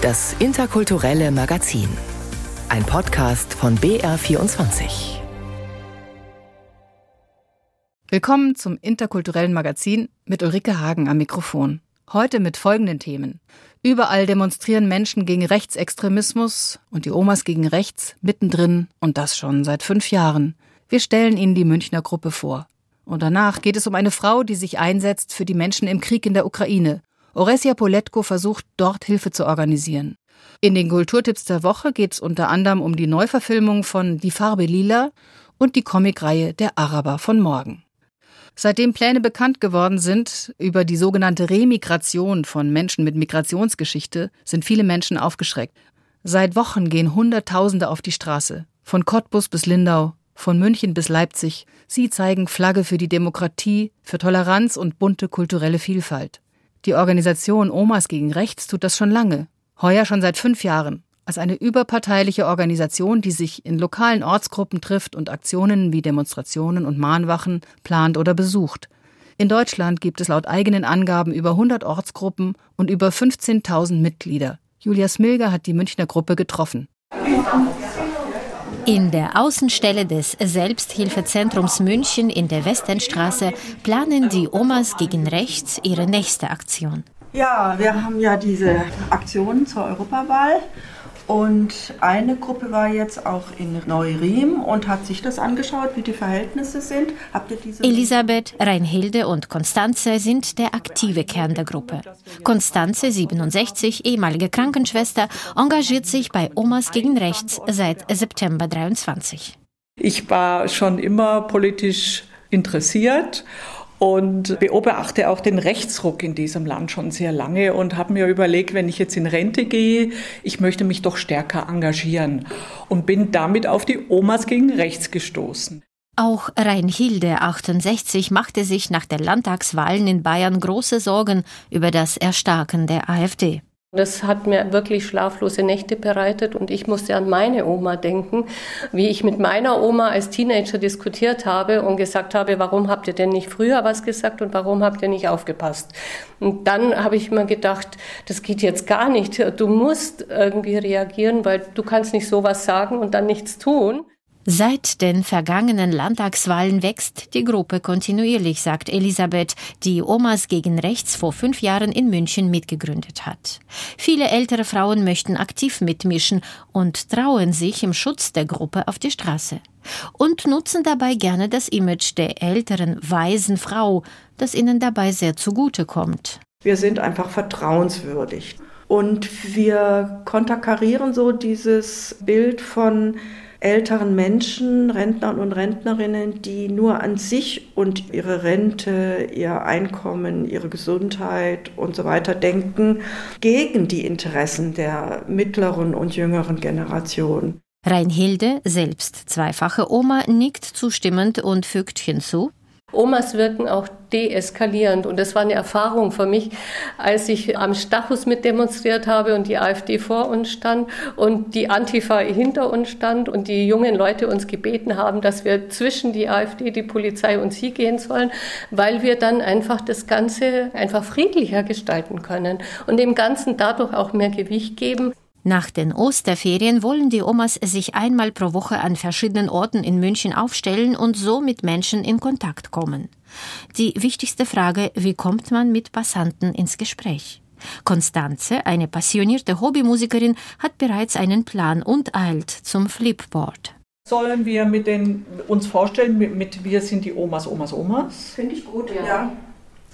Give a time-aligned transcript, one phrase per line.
[0.00, 1.88] Das interkulturelle Magazin.
[2.68, 5.18] Ein Podcast von BR24.
[8.08, 11.80] Willkommen zum interkulturellen Magazin mit Ulrike Hagen am Mikrofon.
[12.12, 13.40] Heute mit folgenden Themen.
[13.82, 19.82] Überall demonstrieren Menschen gegen Rechtsextremismus und die Omas gegen rechts mittendrin und das schon seit
[19.82, 20.54] fünf Jahren.
[20.88, 22.68] Wir stellen Ihnen die Münchner Gruppe vor.
[23.04, 26.24] Und danach geht es um eine Frau, die sich einsetzt für die Menschen im Krieg
[26.24, 27.02] in der Ukraine.
[27.34, 30.16] Oresia Poletko versucht, dort Hilfe zu organisieren.
[30.60, 34.66] In den Kulturtipps der Woche geht es unter anderem um die Neuverfilmung von Die Farbe
[34.66, 35.10] Lila
[35.58, 37.84] und die Comicreihe Der Araber von morgen.
[38.56, 44.82] Seitdem Pläne bekannt geworden sind über die sogenannte Remigration von Menschen mit Migrationsgeschichte, sind viele
[44.82, 45.76] Menschen aufgeschreckt.
[46.24, 51.66] Seit Wochen gehen Hunderttausende auf die Straße, von Cottbus bis Lindau, von München bis Leipzig.
[51.86, 56.40] Sie zeigen Flagge für die Demokratie, für Toleranz und bunte kulturelle Vielfalt.
[56.88, 59.46] Die Organisation Omas gegen Rechts tut das schon lange,
[59.82, 65.14] heuer schon seit fünf Jahren als eine überparteiliche Organisation, die sich in lokalen Ortsgruppen trifft
[65.14, 68.88] und Aktionen wie Demonstrationen und Mahnwachen plant oder besucht.
[69.36, 74.58] In Deutschland gibt es laut eigenen Angaben über 100 Ortsgruppen und über 15.000 Mitglieder.
[74.80, 76.88] Julia Smilger hat die Münchner Gruppe getroffen.
[78.88, 86.06] In der Außenstelle des Selbsthilfezentrums München in der Westenstraße planen die Omas gegen Rechts ihre
[86.06, 87.04] nächste Aktion.
[87.34, 90.60] Ja, wir haben ja diese Aktion zur Europawahl
[91.28, 96.14] und eine Gruppe war jetzt auch in Neuriem und hat sich das angeschaut, wie die
[96.14, 97.12] Verhältnisse sind.
[97.34, 102.00] Habt ihr diese Elisabeth, Reinhilde und Konstanze sind der aktive Kern der Gruppe.
[102.44, 109.58] Konstanze, 67, ehemalige Krankenschwester, engagiert sich bei Omas gegen Rechts seit September 23.
[109.96, 113.44] Ich war schon immer politisch interessiert
[113.98, 118.74] und beobachte auch den Rechtsruck in diesem Land schon sehr lange und habe mir überlegt,
[118.74, 120.10] wenn ich jetzt in Rente gehe,
[120.42, 122.46] ich möchte mich doch stärker engagieren
[122.88, 125.82] und bin damit auf die Omas gegen Rechts gestoßen.
[126.16, 132.88] Auch Reinhilde 68 machte sich nach der Landtagswahlen in Bayern große Sorgen über das Erstarken
[132.88, 133.62] der AfD.
[133.90, 138.44] Das hat mir wirklich schlaflose Nächte bereitet und ich musste an meine Oma denken,
[138.92, 143.14] wie ich mit meiner Oma als Teenager diskutiert habe und gesagt habe, warum habt ihr
[143.14, 145.90] denn nicht früher was gesagt und warum habt ihr nicht aufgepasst?
[146.38, 147.96] Und dann habe ich mir gedacht,
[148.26, 149.42] das geht jetzt gar nicht.
[149.58, 154.04] Du musst irgendwie reagieren, weil du kannst nicht sowas sagen und dann nichts tun.
[154.44, 159.54] Seit den vergangenen Landtagswahlen wächst die Gruppe kontinuierlich, sagt Elisabeth,
[159.84, 163.60] die Omas gegen Rechts vor fünf Jahren in München mitgegründet hat.
[163.98, 166.40] Viele ältere Frauen möchten aktiv mitmischen
[166.72, 169.60] und trauen sich im Schutz der Gruppe auf die Straße.
[170.14, 174.02] Und nutzen dabei gerne das Image der älteren, weisen Frau,
[174.38, 176.40] das ihnen dabei sehr zugute kommt.
[176.62, 178.56] Wir sind einfach vertrauenswürdig.
[178.88, 183.16] Und wir konterkarieren so dieses Bild von
[183.60, 190.68] älteren Menschen, Rentnern und Rentnerinnen, die nur an sich und ihre Rente, ihr Einkommen, ihre
[190.68, 193.00] Gesundheit und so weiter denken,
[193.40, 197.60] gegen die Interessen der mittleren und jüngeren Generation.
[197.84, 202.50] Reinhilde, selbst zweifache Oma, nickt zustimmend und fügt hinzu.
[202.90, 205.06] Omas wirken auch deeskalierend.
[205.06, 206.50] Und das war eine Erfahrung für mich,
[206.96, 211.68] als ich am Stachus mit demonstriert habe und die AfD vor uns stand und die
[211.68, 216.30] Antifa hinter uns stand und die jungen Leute uns gebeten haben, dass wir zwischen die
[216.30, 218.30] AfD, die Polizei und sie gehen sollen,
[218.70, 224.14] weil wir dann einfach das Ganze einfach friedlicher gestalten können und dem Ganzen dadurch auch
[224.14, 225.12] mehr Gewicht geben.
[225.48, 230.34] Nach den Osterferien wollen die Omas sich einmal pro Woche an verschiedenen Orten in München
[230.34, 233.08] aufstellen und so mit Menschen in Kontakt kommen.
[233.78, 237.40] Die wichtigste Frage, wie kommt man mit Passanten ins Gespräch?
[237.84, 243.74] Konstanze, eine passionierte Hobbymusikerin, hat bereits einen Plan und eilt zum Flipboard.
[244.06, 248.32] Sollen wir mit den, uns vorstellen, mit, mit Wir sind die Omas, Omas, Omas?
[248.34, 249.06] Finde ich gut, ja.
[249.06, 249.32] ja.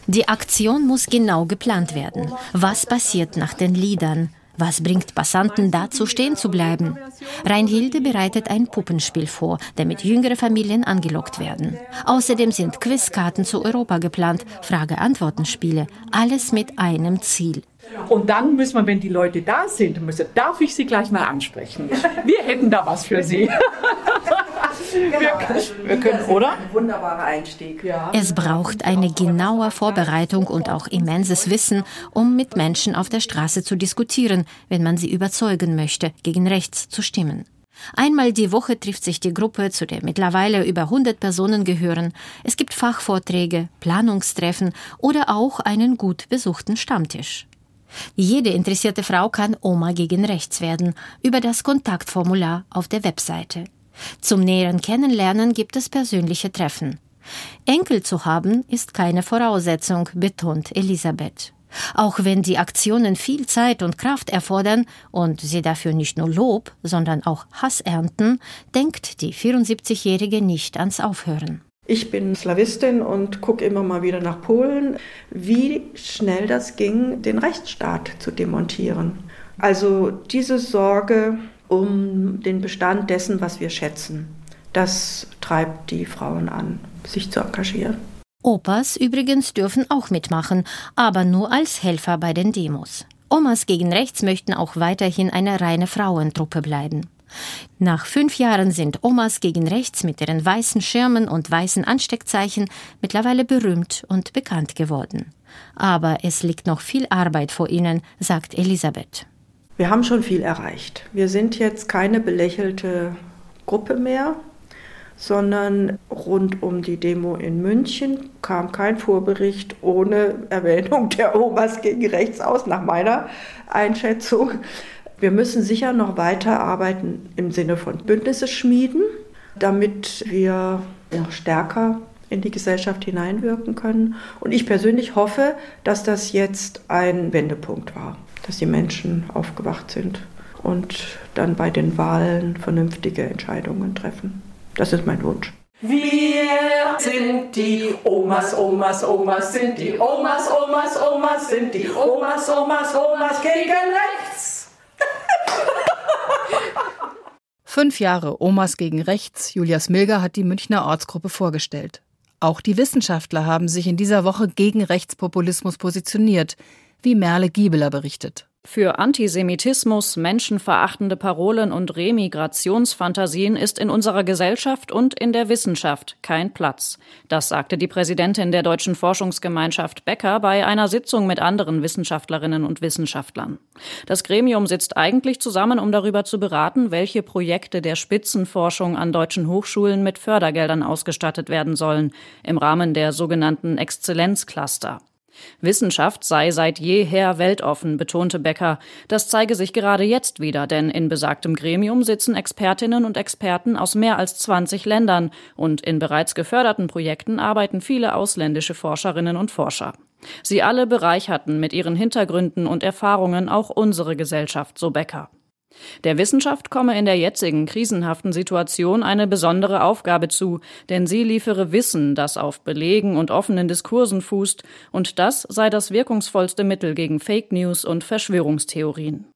[0.08, 2.32] Die Aktion muss genau geplant werden.
[2.52, 4.30] Was passiert nach den Liedern?
[4.56, 6.96] Was bringt Passanten dazu, stehen zu bleiben?
[7.44, 11.76] Reinhilde bereitet ein Puppenspiel vor, damit jüngere Familien angelockt werden.
[12.04, 17.62] Außerdem sind Quizkarten zu Europa geplant, Frage-Antworten-Spiele, alles mit einem Ziel.
[18.08, 21.24] Und dann müssen wir, wenn die Leute da sind, müssen, darf ich sie gleich mal
[21.24, 21.90] ansprechen.
[22.24, 23.48] Wir hätten da was für sie.
[24.94, 26.56] Wir, können, oder?
[26.72, 27.84] Wunderbarer Einstieg.
[28.12, 31.82] Es braucht eine genaue Vorbereitung und auch immenses Wissen,
[32.12, 36.88] um mit Menschen auf der Straße zu diskutieren, wenn man sie überzeugen möchte, gegen rechts
[36.88, 37.44] zu stimmen.
[37.96, 42.12] Einmal die Woche trifft sich die Gruppe, zu der mittlerweile über 100 Personen gehören.
[42.44, 47.46] Es gibt Fachvorträge, Planungstreffen oder auch einen gut besuchten Stammtisch.
[48.16, 53.64] Jede interessierte Frau kann Oma gegen Rechts werden über das Kontaktformular auf der Webseite.
[54.20, 56.98] Zum näheren Kennenlernen gibt es persönliche Treffen.
[57.66, 61.52] Enkel zu haben ist keine Voraussetzung, betont Elisabeth.
[61.94, 66.72] Auch wenn die Aktionen viel Zeit und Kraft erfordern und sie dafür nicht nur Lob,
[66.82, 68.40] sondern auch Hass ernten,
[68.74, 71.62] denkt die 74-Jährige nicht ans Aufhören.
[71.86, 74.96] Ich bin Slawistin und gucke immer mal wieder nach Polen,
[75.30, 79.18] wie schnell das ging, den Rechtsstaat zu demontieren.
[79.58, 81.38] Also diese Sorge
[81.68, 84.28] um den Bestand dessen, was wir schätzen,
[84.72, 87.96] das treibt die Frauen an, sich zu engagieren.
[88.42, 90.64] Opas übrigens dürfen auch mitmachen,
[90.96, 93.06] aber nur als Helfer bei den Demos.
[93.30, 97.08] Omas gegen Rechts möchten auch weiterhin eine reine Frauentruppe bleiben.
[97.78, 102.68] Nach fünf Jahren sind Omas gegen Rechts mit ihren weißen Schirmen und weißen Ansteckzeichen
[103.00, 105.32] mittlerweile berühmt und bekannt geworden.
[105.74, 109.26] Aber es liegt noch viel Arbeit vor ihnen, sagt Elisabeth.
[109.76, 111.04] Wir haben schon viel erreicht.
[111.12, 113.16] Wir sind jetzt keine belächelte
[113.66, 114.36] Gruppe mehr
[115.16, 122.06] sondern rund um die Demo in München kam kein Vorbericht ohne Erwähnung der Omas gegen
[122.06, 123.28] rechts aus, nach meiner
[123.68, 124.52] Einschätzung.
[125.20, 129.02] Wir müssen sicher noch weiter arbeiten im Sinne von Bündnisse schmieden,
[129.56, 130.82] damit wir
[131.16, 134.16] noch stärker in die Gesellschaft hineinwirken können.
[134.40, 135.54] Und ich persönlich hoffe,
[135.84, 140.20] dass das jetzt ein Wendepunkt war, dass die Menschen aufgewacht sind
[140.62, 140.96] und
[141.34, 144.42] dann bei den Wahlen vernünftige Entscheidungen treffen.
[144.74, 145.52] Das ist mein Wunsch.
[145.80, 152.94] Wir sind die Omas, Omas, Omas, sind die Omas, Omas, Omas, sind die Omas, Omas,
[152.94, 154.70] Omas gegen rechts.
[157.64, 159.52] Fünf Jahre Omas gegen rechts.
[159.52, 162.00] Julia Smilger hat die Münchner Ortsgruppe vorgestellt.
[162.40, 166.56] Auch die Wissenschaftler haben sich in dieser Woche gegen Rechtspopulismus positioniert,
[167.02, 168.46] wie Merle Giebeler berichtet.
[168.66, 176.54] Für Antisemitismus, menschenverachtende Parolen und Remigrationsfantasien ist in unserer Gesellschaft und in der Wissenschaft kein
[176.54, 176.98] Platz.
[177.28, 182.80] Das sagte die Präsidentin der Deutschen Forschungsgemeinschaft Becker bei einer Sitzung mit anderen Wissenschaftlerinnen und
[182.80, 183.58] Wissenschaftlern.
[184.06, 189.46] Das Gremium sitzt eigentlich zusammen, um darüber zu beraten, welche Projekte der Spitzenforschung an deutschen
[189.46, 192.12] Hochschulen mit Fördergeldern ausgestattet werden sollen,
[192.42, 195.00] im Rahmen der sogenannten Exzellenzcluster.
[195.60, 198.78] Wissenschaft sei seit jeher weltoffen, betonte Becker.
[199.08, 203.94] Das zeige sich gerade jetzt wieder, denn in besagtem Gremium sitzen Expertinnen und Experten aus
[203.94, 209.92] mehr als 20 Ländern und in bereits geförderten Projekten arbeiten viele ausländische Forscherinnen und Forscher.
[210.42, 215.30] Sie alle bereicherten mit ihren Hintergründen und Erfahrungen auch unsere Gesellschaft, so Becker.
[216.04, 221.72] Der Wissenschaft komme in der jetzigen krisenhaften Situation eine besondere Aufgabe zu, denn sie liefere
[221.72, 224.62] Wissen, das auf Belegen und offenen Diskursen fußt,
[224.92, 229.26] und das sei das wirkungsvollste Mittel gegen Fake News und Verschwörungstheorien.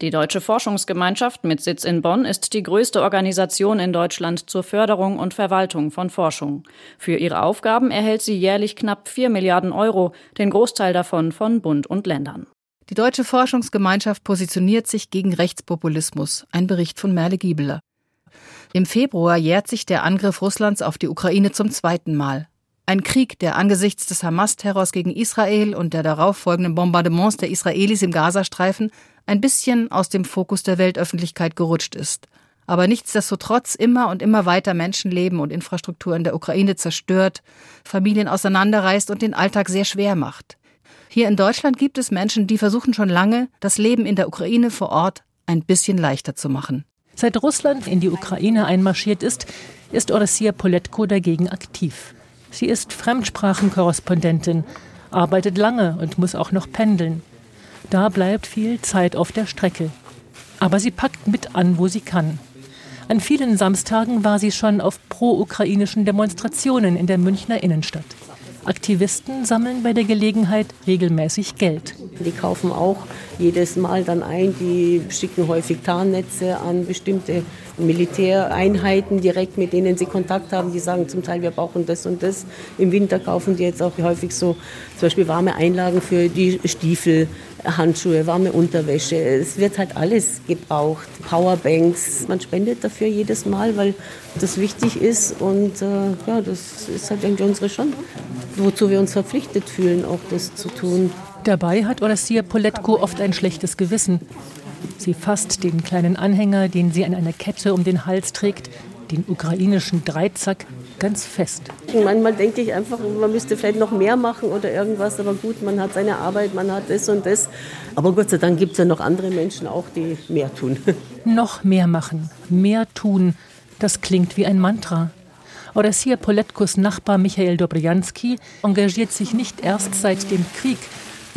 [0.00, 5.18] Die Deutsche Forschungsgemeinschaft mit Sitz in Bonn ist die größte Organisation in Deutschland zur Förderung
[5.18, 6.64] und Verwaltung von Forschung.
[6.98, 11.86] Für ihre Aufgaben erhält sie jährlich knapp 4 Milliarden Euro, den Großteil davon von Bund
[11.86, 12.46] und Ländern.
[12.90, 16.46] Die deutsche Forschungsgemeinschaft positioniert sich gegen Rechtspopulismus.
[16.50, 17.80] Ein Bericht von Merle Giebeler.
[18.72, 22.48] Im Februar jährt sich der Angriff Russlands auf die Ukraine zum zweiten Mal.
[22.86, 28.00] Ein Krieg, der angesichts des Hamas-Terrors gegen Israel und der darauf folgenden Bombardements der Israelis
[28.00, 28.90] im Gazastreifen
[29.26, 32.26] ein bisschen aus dem Fokus der Weltöffentlichkeit gerutscht ist.
[32.66, 37.42] Aber nichtsdestotrotz immer und immer weiter Menschenleben und Infrastruktur in der Ukraine zerstört,
[37.84, 40.57] Familien auseinanderreißt und den Alltag sehr schwer macht.
[41.18, 44.70] Hier in Deutschland gibt es Menschen, die versuchen schon lange, das Leben in der Ukraine
[44.70, 46.84] vor Ort ein bisschen leichter zu machen.
[47.16, 49.46] Seit Russland in die Ukraine einmarschiert ist,
[49.90, 52.14] ist Oressia Poletko dagegen aktiv.
[52.52, 54.62] Sie ist Fremdsprachenkorrespondentin,
[55.10, 57.24] arbeitet lange und muss auch noch pendeln.
[57.90, 59.90] Da bleibt viel Zeit auf der Strecke.
[60.60, 62.38] Aber sie packt mit an, wo sie kann.
[63.08, 68.04] An vielen Samstagen war sie schon auf pro-ukrainischen Demonstrationen in der Münchner Innenstadt.
[68.68, 71.94] Aktivisten sammeln bei der Gelegenheit regelmäßig Geld.
[72.20, 72.98] Die kaufen auch
[73.38, 77.42] jedes Mal dann ein, die schicken häufig Tarnnetze an bestimmte
[77.78, 80.72] Militäreinheiten direkt, mit denen sie Kontakt haben.
[80.72, 82.44] Die sagen zum Teil, wir brauchen das und das.
[82.78, 84.54] Im Winter kaufen die jetzt auch häufig so
[84.98, 87.28] zum Beispiel warme Einlagen für die Stiefel,
[87.64, 89.16] Handschuhe, warme Unterwäsche.
[89.16, 91.08] Es wird halt alles gebraucht.
[91.28, 92.26] Powerbanks.
[92.28, 93.94] Man spendet dafür jedes Mal, weil
[94.40, 95.40] das wichtig ist.
[95.40, 97.92] Und äh, ja, das ist halt irgendwie unsere schon,
[98.56, 101.10] wozu wir uns verpflichtet fühlen, auch das zu tun.
[101.44, 104.20] Dabei hat Orassia Poletko oft ein schlechtes Gewissen.
[104.98, 108.70] Sie fasst den kleinen Anhänger, den sie an einer Kette um den Hals trägt,
[109.10, 110.66] den ukrainischen Dreizack,
[110.98, 111.62] ganz fest.
[112.04, 115.80] Manchmal denke ich einfach, man müsste vielleicht noch mehr machen oder irgendwas, aber gut, man
[115.80, 117.48] hat seine Arbeit, man hat das und das.
[117.94, 120.76] Aber Gott sei Dank gibt es ja noch andere Menschen auch, die mehr tun.
[121.24, 123.34] Noch mehr machen, mehr tun,
[123.78, 125.10] das klingt wie ein Mantra.
[125.74, 130.78] Oresier Poletkos Nachbar Michael Dobrjanski engagiert sich nicht erst seit dem Krieg,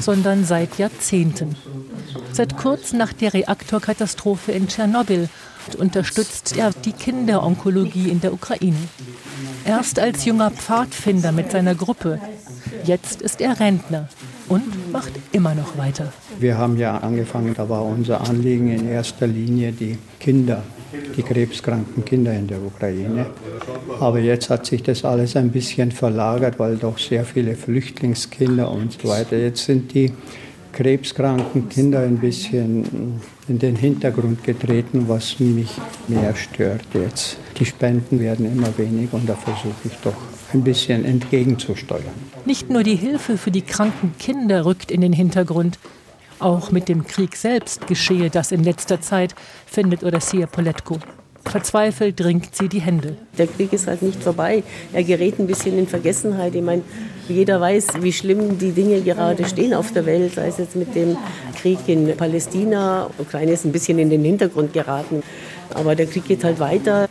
[0.02, 1.56] sondern seit Jahrzehnten.
[2.34, 5.30] Seit kurz nach der Reaktorkatastrophe in Tschernobyl
[5.78, 8.78] unterstützt er die Kinderonkologie in der Ukraine.
[9.66, 12.20] Erst als junger Pfadfinder mit seiner Gruppe.
[12.84, 14.10] Jetzt ist er Rentner
[14.48, 16.12] und macht immer noch weiter.
[16.40, 20.64] Wir haben ja angefangen, da war unser Anliegen in erster Linie die Kinder,
[21.16, 23.28] die krebskranken Kinder in der Ukraine.
[24.00, 28.94] Aber jetzt hat sich das alles ein bisschen verlagert, weil doch sehr viele Flüchtlingskinder und
[29.02, 29.38] so weiter.
[29.38, 30.12] Jetzt sind die
[30.74, 35.70] krebskranken Kinder ein bisschen in den Hintergrund getreten, was mich
[36.08, 37.38] mehr stört jetzt.
[37.58, 40.16] Die Spenden werden immer weniger und da versuche ich doch
[40.54, 42.04] ein bisschen entgegenzusteuern.
[42.46, 45.78] Nicht nur die Hilfe für die kranken Kinder rückt in den Hintergrund.
[46.42, 49.36] Auch mit dem Krieg selbst geschehe das in letzter Zeit,
[49.68, 50.98] findet Odessia Poletko.
[51.46, 53.16] Verzweifelt ringt sie die Hände.
[53.38, 54.64] Der Krieg ist halt nicht vorbei.
[54.92, 56.56] Er gerät ein bisschen in Vergessenheit.
[56.56, 56.82] Ich meine,
[57.30, 60.96] jeder weiß, wie schlimm die Dinge gerade stehen auf der Welt, sei es jetzt mit
[60.96, 61.16] dem
[61.62, 63.08] Krieg in Palästina.
[63.20, 65.22] Ukraine ist ein bisschen in den Hintergrund geraten.
[65.76, 67.08] Aber der Krieg geht halt weiter.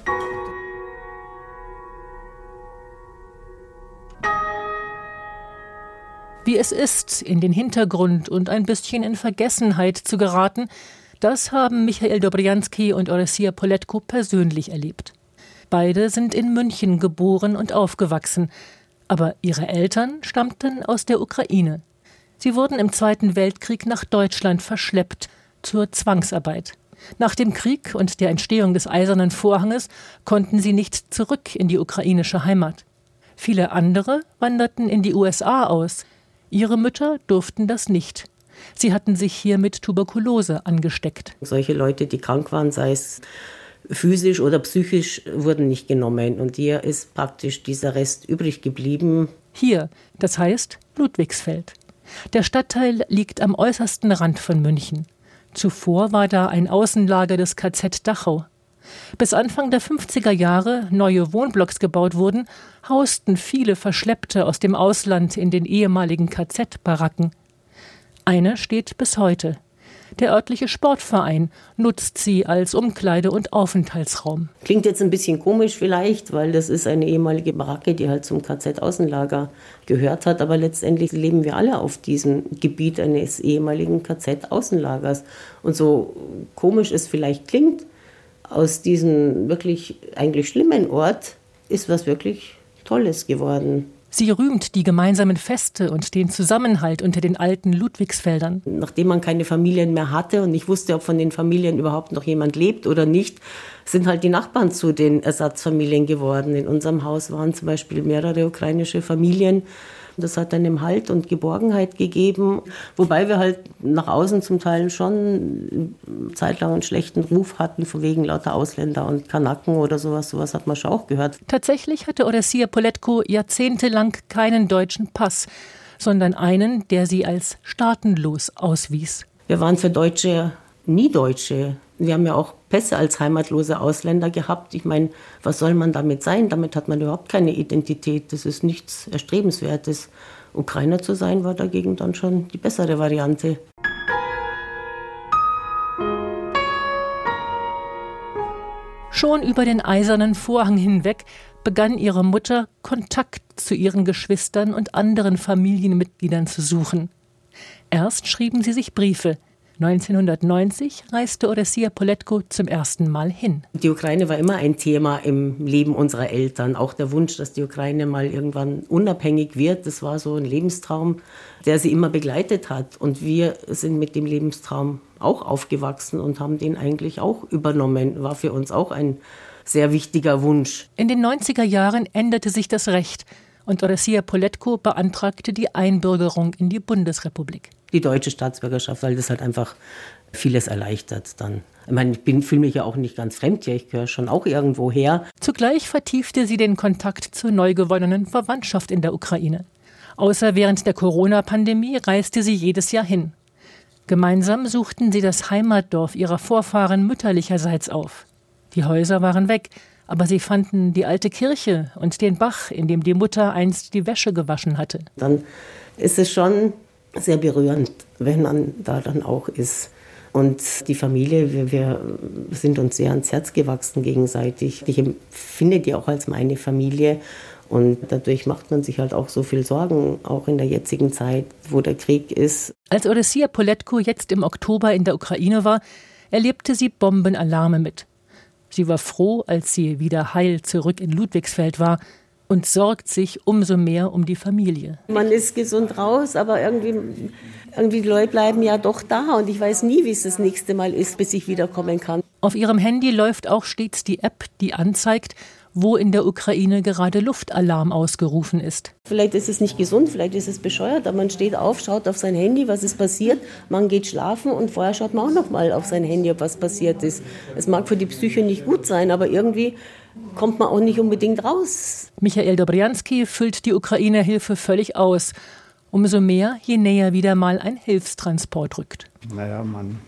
[6.50, 10.68] Wie es ist, in den Hintergrund und ein bisschen in Vergessenheit zu geraten,
[11.20, 15.12] das haben Michael Dobrjanski und Oresia Poletko persönlich erlebt.
[15.70, 18.50] Beide sind in München geboren und aufgewachsen,
[19.06, 21.82] aber ihre Eltern stammten aus der Ukraine.
[22.38, 25.28] Sie wurden im Zweiten Weltkrieg nach Deutschland verschleppt
[25.62, 26.72] zur Zwangsarbeit.
[27.18, 29.86] Nach dem Krieg und der Entstehung des Eisernen Vorhanges
[30.24, 32.84] konnten sie nicht zurück in die ukrainische Heimat.
[33.36, 36.04] Viele andere wanderten in die USA aus.
[36.50, 38.24] Ihre Mütter durften das nicht.
[38.74, 41.36] Sie hatten sich hier mit Tuberkulose angesteckt.
[41.40, 43.20] Solche Leute, die krank waren, sei es
[43.90, 46.40] physisch oder psychisch, wurden nicht genommen.
[46.40, 49.28] Und hier ist praktisch dieser Rest übrig geblieben.
[49.52, 49.88] Hier,
[50.18, 51.72] das heißt Ludwigsfeld.
[52.32, 55.06] Der Stadtteil liegt am äußersten Rand von München.
[55.54, 58.44] Zuvor war da ein Außenlager des KZ Dachau.
[59.18, 62.48] Bis Anfang der 50er Jahre neue Wohnblocks gebaut wurden,
[62.88, 67.32] hausten viele Verschleppte aus dem Ausland in den ehemaligen KZ-Baracken.
[68.24, 69.56] Eine steht bis heute.
[70.18, 74.48] Der örtliche Sportverein nutzt sie als Umkleide- und Aufenthaltsraum.
[74.64, 78.42] Klingt jetzt ein bisschen komisch vielleicht, weil das ist eine ehemalige Baracke, die halt zum
[78.42, 79.50] KZ-Außenlager
[79.86, 80.42] gehört hat.
[80.42, 85.24] Aber letztendlich leben wir alle auf diesem Gebiet eines ehemaligen KZ-Außenlagers.
[85.62, 86.14] Und so
[86.54, 87.86] komisch es vielleicht klingt,
[88.50, 91.36] aus diesem wirklich eigentlich schlimmen Ort
[91.68, 93.86] ist was wirklich Tolles geworden.
[94.12, 98.60] Sie rühmt die gemeinsamen Feste und den Zusammenhalt unter den alten Ludwigsfeldern.
[98.64, 102.24] Nachdem man keine Familien mehr hatte und nicht wusste, ob von den Familien überhaupt noch
[102.24, 103.38] jemand lebt oder nicht,
[103.84, 106.56] sind halt die Nachbarn zu den Ersatzfamilien geworden.
[106.56, 109.62] In unserem Haus waren zum Beispiel mehrere ukrainische Familien
[110.20, 112.62] das hat einem Halt und Geborgenheit gegeben,
[112.96, 115.94] wobei wir halt nach außen zum Teil schon
[116.34, 120.30] zeitlang einen schlechten Ruf hatten, von wegen lauter Ausländer und Kanaken oder sowas.
[120.30, 121.38] Sowas hat man schon auch gehört.
[121.48, 125.46] Tatsächlich hatte Odessia Poletko jahrzehntelang keinen deutschen Pass,
[125.98, 129.26] sondern einen, der sie als staatenlos auswies.
[129.46, 130.52] Wir waren für Deutsche
[130.86, 131.76] nie Deutsche.
[131.98, 134.74] Wir haben ja auch Pässe als heimatlose Ausländer gehabt.
[134.74, 135.10] Ich meine,
[135.42, 136.48] was soll man damit sein?
[136.48, 138.32] Damit hat man überhaupt keine Identität.
[138.32, 140.08] Das ist nichts Erstrebenswertes.
[140.54, 143.58] Ukrainer zu sein war dagegen dann schon die bessere Variante.
[149.10, 151.24] Schon über den eisernen Vorhang hinweg
[151.64, 157.10] begann ihre Mutter Kontakt zu ihren Geschwistern und anderen Familienmitgliedern zu suchen.
[157.90, 159.36] Erst schrieben sie sich Briefe,
[159.82, 163.62] 1990 reiste Odessia Poletko zum ersten Mal hin.
[163.72, 166.76] Die Ukraine war immer ein Thema im Leben unserer Eltern.
[166.76, 171.16] Auch der Wunsch, dass die Ukraine mal irgendwann unabhängig wird, das war so ein Lebenstraum,
[171.64, 172.98] der sie immer begleitet hat.
[172.98, 178.22] Und wir sind mit dem Lebenstraum auch aufgewachsen und haben den eigentlich auch übernommen.
[178.22, 179.16] War für uns auch ein
[179.64, 180.90] sehr wichtiger Wunsch.
[180.96, 183.24] In den 90er Jahren änderte sich das Recht
[183.64, 189.42] und Odessia Poletko beantragte die Einbürgerung in die Bundesrepublik die deutsche Staatsbürgerschaft, weil das halt
[189.42, 189.74] einfach
[190.32, 191.62] vieles erleichtert dann.
[191.86, 194.46] Ich meine, ich fühle mich ja auch nicht ganz fremd hier, ich gehöre schon auch
[194.46, 195.24] irgendwo her.
[195.40, 199.64] Zugleich vertiefte sie den Kontakt zur neu gewonnenen Verwandtschaft in der Ukraine.
[200.16, 203.32] Außer während der Corona-Pandemie reiste sie jedes Jahr hin.
[204.06, 208.26] Gemeinsam suchten sie das Heimatdorf ihrer Vorfahren mütterlicherseits auf.
[208.74, 209.70] Die Häuser waren weg,
[210.10, 214.08] Aber sie fanden die alte Kirche und den Bach, in dem die Mutter einst die
[214.08, 214.98] Wäsche gewaschen hatte.
[215.16, 215.44] Dann
[215.98, 216.72] ist es schon
[217.14, 219.90] sehr berührend, wenn man da dann auch ist.
[220.32, 222.00] Und die Familie, wir, wir,
[222.50, 224.82] sind uns sehr ans Herz gewachsen gegenseitig.
[224.86, 227.20] Ich empfinde die auch als meine Familie.
[227.68, 231.44] Und dadurch macht man sich halt auch so viel Sorgen, auch in der jetzigen Zeit,
[231.68, 232.74] wo der Krieg ist.
[232.88, 235.80] Als Odessia Poletko jetzt im Oktober in der Ukraine war,
[236.32, 238.06] erlebte sie Bombenalarme mit.
[238.70, 241.98] Sie war froh, als sie wieder heil zurück in Ludwigsfeld war
[242.48, 244.98] und sorgt sich umso mehr um die Familie.
[245.08, 246.94] Man ist gesund raus, aber irgendwie,
[247.76, 250.74] irgendwie die Leute bleiben ja doch da und ich weiß nie, wie es das nächste
[250.74, 252.22] Mal ist, bis ich wiederkommen kann.
[252.40, 255.34] Auf ihrem Handy läuft auch stets die App, die anzeigt,
[255.74, 258.92] wo in der Ukraine gerade Luftalarm ausgerufen ist.
[259.06, 262.16] Vielleicht ist es nicht gesund, vielleicht ist es bescheuert, aber man steht auf, schaut auf
[262.16, 265.72] sein Handy, was ist passiert, man geht schlafen und vorher schaut man auch noch mal
[265.72, 267.22] auf sein Handy, ob was passiert ist.
[267.56, 269.74] Es mag für die Psyche nicht gut sein, aber irgendwie
[270.34, 272.10] kommt man auch nicht unbedingt raus.
[272.20, 275.32] Michael Dobrianski füllt die Ukraine-Hilfe völlig aus.
[275.92, 279.10] Umso mehr, je näher wieder mal ein Hilfstransport rückt.
[279.34, 279.98] Naja, man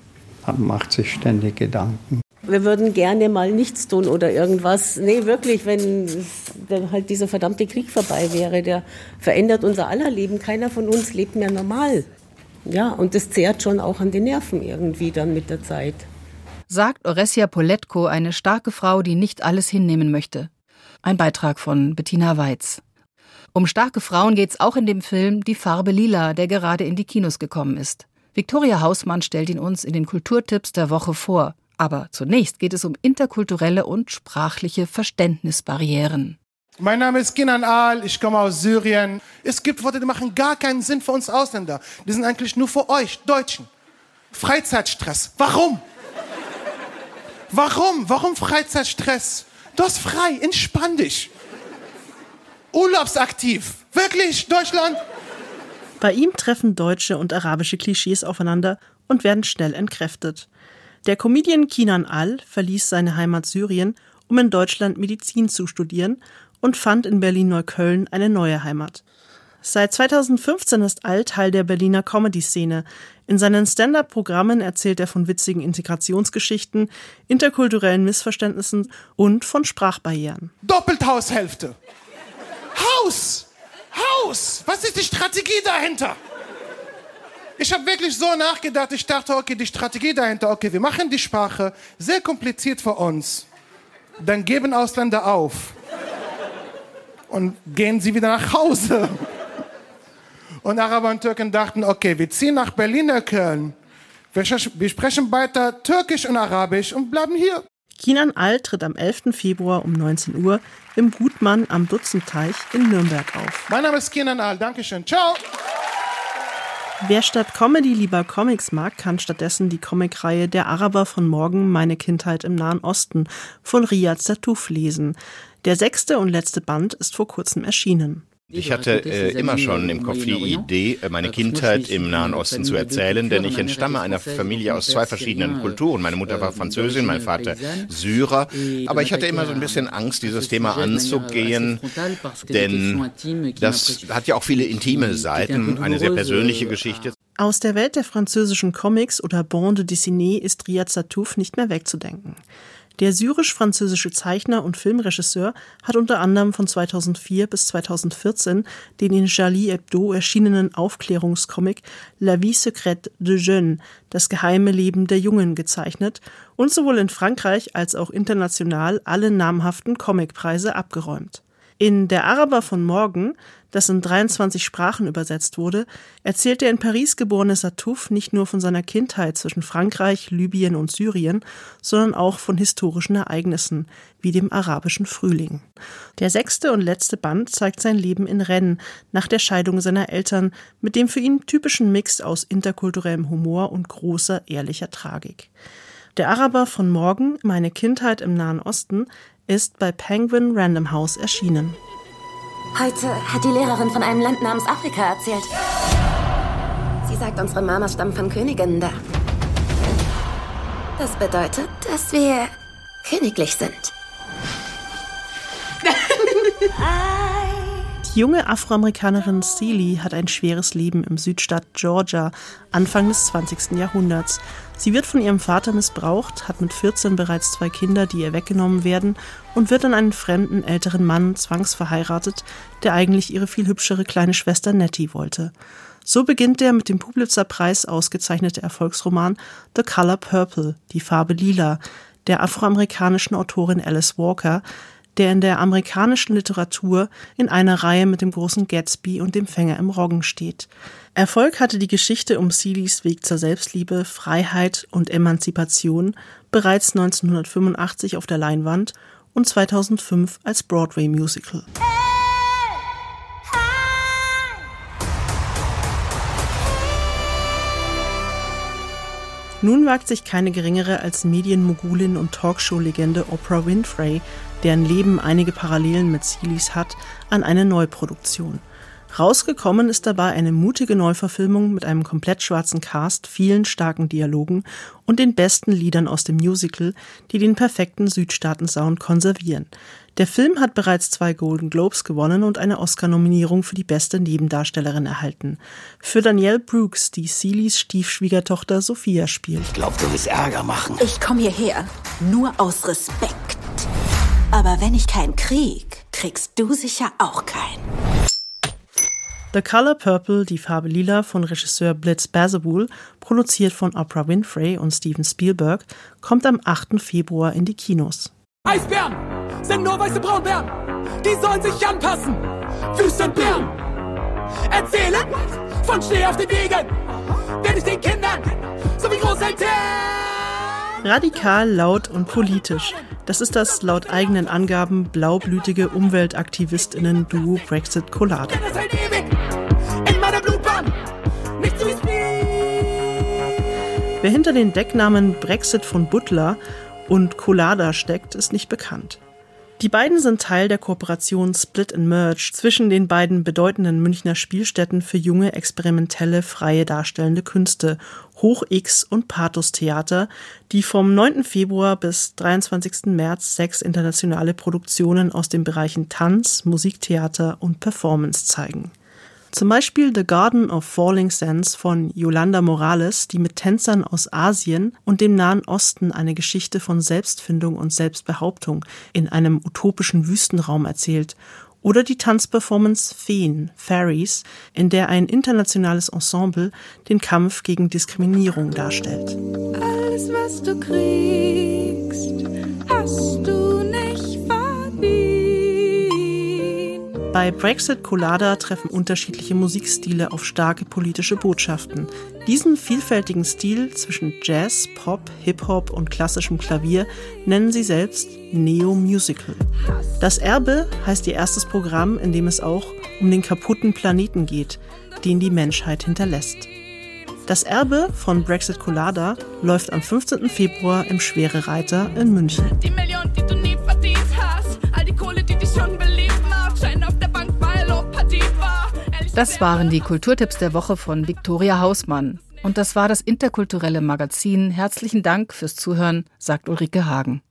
[0.58, 4.96] macht sich ständig Gedanken wir würden gerne mal nichts tun oder irgendwas.
[4.96, 6.08] Nee, wirklich, wenn
[6.92, 8.82] halt dieser verdammte Krieg vorbei wäre, der
[9.18, 10.38] verändert unser aller Leben.
[10.38, 12.04] Keiner von uns lebt mehr normal.
[12.64, 15.94] Ja, und das zehrt schon auch an den Nerven irgendwie dann mit der Zeit.
[16.68, 20.48] Sagt Oressia Poletko, eine starke Frau, die nicht alles hinnehmen möchte.
[21.02, 22.80] Ein Beitrag von Bettina Weiz.
[23.52, 26.96] Um starke Frauen geht es auch in dem Film Die Farbe Lila, der gerade in
[26.96, 28.06] die Kinos gekommen ist.
[28.32, 31.54] Viktoria Hausmann stellt ihn uns in den Kulturtipps der Woche vor.
[31.82, 36.38] Aber zunächst geht es um interkulturelle und sprachliche Verständnisbarrieren.
[36.78, 39.20] Mein Name ist Kinan Al, ich komme aus Syrien.
[39.42, 41.80] Es gibt Worte, die machen gar keinen Sinn für uns Ausländer.
[42.06, 43.66] Die sind eigentlich nur für euch, Deutschen.
[44.30, 45.32] Freizeitstress.
[45.38, 45.80] Warum?
[47.50, 48.08] Warum?
[48.08, 49.46] Warum Freizeitstress?
[49.74, 51.30] Du hast frei, entspann dich.
[52.70, 53.74] Urlaubsaktiv.
[53.92, 54.96] Wirklich, Deutschland?
[55.98, 60.48] Bei ihm treffen deutsche und arabische Klischees aufeinander und werden schnell entkräftet.
[61.06, 63.96] Der Comedian Kinan Al verließ seine Heimat Syrien,
[64.28, 66.22] um in Deutschland Medizin zu studieren
[66.60, 69.02] und fand in Berlin-Neukölln eine neue Heimat.
[69.60, 72.84] Seit 2015 ist Al Teil der Berliner Comedy-Szene.
[73.26, 76.88] In seinen Stand-up-Programmen erzählt er von witzigen Integrationsgeschichten,
[77.26, 80.50] interkulturellen Missverständnissen und von Sprachbarrieren.
[80.62, 81.74] Doppelthaushälfte.
[82.76, 83.48] Haus!
[83.92, 84.62] Haus!
[84.66, 86.16] Was ist die Strategie dahinter?
[87.58, 88.92] Ich habe wirklich so nachgedacht.
[88.92, 93.46] Ich dachte, okay, die Strategie dahinter, okay, wir machen die Sprache sehr kompliziert für uns.
[94.18, 95.74] Dann geben Ausländer auf.
[97.28, 99.08] Und gehen sie wieder nach Hause.
[100.62, 103.74] Und Araber und Türken dachten, okay, wir ziehen nach Berlin oder Köln.
[104.32, 107.64] Wir, wir sprechen weiter Türkisch und Arabisch und bleiben hier.
[107.98, 109.32] Kinan Al tritt am 11.
[109.32, 110.60] Februar um 19 Uhr
[110.96, 113.68] im Gutmann am Dutzendteich in Nürnberg auf.
[113.68, 114.58] Mein Name ist Kinan Al.
[114.58, 115.06] Dankeschön.
[115.06, 115.34] Ciao.
[117.08, 121.96] Wer statt Comedy lieber Comics mag, kann stattdessen die Comicreihe Der Araber von morgen, meine
[121.96, 123.26] Kindheit im Nahen Osten
[123.62, 125.16] von Riyad Satouf lesen.
[125.64, 128.22] Der sechste und letzte Band ist vor kurzem erschienen.
[128.54, 132.64] Ich hatte äh, immer schon im Kopf die Idee, äh, meine Kindheit im Nahen Osten
[132.64, 136.02] zu erzählen, denn ich entstamme einer Familie aus zwei verschiedenen Kulturen.
[136.02, 137.56] Meine Mutter war Französin, mein Vater
[137.88, 138.48] Syrer.
[138.86, 141.80] Aber ich hatte immer so ein bisschen Angst, dieses Thema anzugehen,
[142.50, 143.10] denn
[143.58, 147.14] das hat ja auch viele intime Seiten, eine sehr persönliche Geschichte.
[147.38, 152.36] Aus der Welt der französischen Comics oder Bande dessinée ist Riyad Satouf nicht mehr wegzudenken.
[153.00, 158.64] Der syrisch-französische Zeichner und Filmregisseur hat unter anderem von 2004 bis 2014
[159.00, 161.82] den in Charlie Hebdo erschienenen Aufklärungscomic
[162.18, 163.78] La vie secrète de jeunes,
[164.10, 166.20] das geheime Leben der Jungen gezeichnet
[166.56, 171.42] und sowohl in Frankreich als auch international alle namhaften Comicpreise abgeräumt.
[171.82, 173.34] In Der Araber von morgen,
[173.72, 175.84] das in 23 Sprachen übersetzt wurde,
[176.22, 180.92] erzählt der in Paris geborene Satouf nicht nur von seiner Kindheit zwischen Frankreich, Libyen und
[180.92, 181.44] Syrien,
[181.82, 183.88] sondern auch von historischen Ereignissen
[184.20, 185.60] wie dem arabischen Frühling.
[186.20, 188.78] Der sechste und letzte Band zeigt sein Leben in Rennes
[189.10, 193.88] nach der Scheidung seiner Eltern mit dem für ihn typischen Mix aus interkulturellem Humor und
[193.88, 195.50] großer ehrlicher Tragik.
[196.18, 199.06] Der Araber von morgen, meine Kindheit im Nahen Osten,
[199.46, 201.74] ist bei Penguin Random House erschienen.
[202.78, 205.44] Heute hat die Lehrerin von einem Land namens Afrika erzählt.
[207.08, 208.90] Sie sagt, unsere Mamas stammen von Königinnen da.
[210.98, 212.48] Das bedeutet, dass wir
[213.08, 213.92] königlich sind.
[218.14, 222.30] Die junge Afroamerikanerin Celie hat ein schweres Leben im Südstaat Georgia
[222.70, 223.78] Anfang des 20.
[223.78, 224.38] Jahrhunderts.
[224.76, 228.84] Sie wird von ihrem Vater missbraucht, hat mit 14 bereits zwei Kinder, die ihr weggenommen
[228.84, 229.16] werden,
[229.54, 232.44] und wird an einen fremden älteren Mann zwangsverheiratet,
[232.82, 235.50] der eigentlich ihre viel hübschere kleine Schwester Nettie wollte.
[236.04, 239.38] So beginnt der mit dem Pulitzerpreis ausgezeichnete Erfolgsroman
[239.74, 241.78] The Color Purple, die Farbe Lila,
[242.26, 244.62] der afroamerikanischen Autorin Alice Walker,
[245.18, 249.78] der in der amerikanischen Literatur in einer Reihe mit dem großen Gatsby und dem Fänger
[249.78, 250.68] im Roggen steht.
[251.14, 256.16] Erfolg hatte die Geschichte um Celies Weg zur Selbstliebe, Freiheit und Emanzipation
[256.50, 258.94] bereits 1985 auf der Leinwand
[259.34, 261.64] und 2005 als Broadway-Musical.
[269.64, 274.20] Nun wagt sich keine geringere als Medienmogulin und Talkshow-Legende Oprah Winfrey,
[274.62, 276.96] deren Leben einige Parallelen mit Seelys hat,
[277.30, 278.60] an eine Neuproduktion.
[279.18, 284.64] Rausgekommen ist dabei eine mutige Neuverfilmung mit einem komplett schwarzen Cast, vielen starken Dialogen
[285.04, 286.94] und den besten Liedern aus dem Musical,
[287.30, 289.66] die den perfekten Südstaaten-Sound konservieren.
[290.16, 295.04] Der Film hat bereits zwei Golden Globes gewonnen und eine Oscar-Nominierung für die beste Nebendarstellerin
[295.04, 295.58] erhalten.
[295.98, 299.62] Für Danielle Brooks, die Seelys Stiefschwiegertochter Sophia spielt.
[299.62, 300.96] Ich glaube, du willst Ärger machen.
[301.02, 301.86] Ich komme hierher
[302.20, 303.58] nur aus Respekt.
[304.52, 307.82] Aber wenn ich keinen krieg, kriegst du sicher auch keinen.
[309.54, 312.88] The Color Purple, die Farbe Lila von Regisseur Blitz Bazawul,
[313.20, 315.84] produziert von Oprah Winfrey und Steven Spielberg,
[316.20, 317.00] kommt am 8.
[317.00, 318.30] Februar in die Kinos.
[318.64, 319.16] Eisbären
[319.62, 320.70] sind nur weiße Braunbären.
[321.24, 322.36] Die sollen sich anpassen.
[322.96, 323.68] Wüstenbären
[324.70, 325.26] erzählen
[325.84, 327.64] von Schnee auf den Wegen.
[327.64, 328.42] Werde ich den Kindern
[328.98, 330.21] so wie Großeltern.
[331.04, 332.94] Radikal, laut und politisch.
[333.26, 338.54] Das ist das laut eigenen Angaben blaublütige Umweltaktivistinnen-Duo Brexit Collade.
[344.20, 346.56] Wer hinter den Decknamen Brexit von Butler
[347.08, 349.18] und Colada steckt, ist nicht bekannt.
[349.82, 355.02] Die beiden sind Teil der Kooperation Split and Merge zwischen den beiden bedeutenden Münchner Spielstätten
[355.02, 357.98] für junge, experimentelle, freie darstellende Künste,
[358.36, 360.28] Hoch X und Pathos Theater,
[360.70, 361.42] die vom 9.
[361.42, 363.06] Februar bis 23.
[363.06, 368.92] März sechs internationale Produktionen aus den Bereichen Tanz, Musiktheater und Performance zeigen.
[369.52, 374.96] Zum Beispiel The Garden of Falling Sands von Yolanda Morales, die mit Tänzern aus Asien
[375.04, 381.36] und dem Nahen Osten eine Geschichte von Selbstfindung und Selbstbehauptung in einem utopischen Wüstenraum erzählt.
[381.82, 386.72] Oder die Tanzperformance Feen, Fairies, in der ein internationales Ensemble
[387.10, 389.36] den Kampf gegen Diskriminierung darstellt.
[389.82, 392.46] Alles, was du kriegst,
[392.88, 393.82] hast du
[397.32, 402.06] Bei Brexit Colada treffen unterschiedliche Musikstile auf starke politische Botschaften.
[402.46, 407.06] Diesen vielfältigen Stil zwischen Jazz, Pop, Hip-Hop und klassischem Klavier
[407.46, 409.54] nennen sie selbst Neo-Musical.
[410.20, 412.84] Das Erbe heißt ihr erstes Programm, in dem es auch
[413.22, 414.78] um den kaputten Planeten geht,
[415.24, 416.68] den die Menschheit hinterlässt.
[417.46, 420.50] Das Erbe von Brexit Colada läuft am 15.
[420.50, 422.66] Februar im Schwere Reiter in München.
[429.34, 432.38] Das waren die Kulturtipps der Woche von Viktoria Hausmann.
[432.62, 434.70] Und das war das interkulturelle Magazin.
[434.70, 437.40] Herzlichen Dank fürs Zuhören, sagt Ulrike Hagen.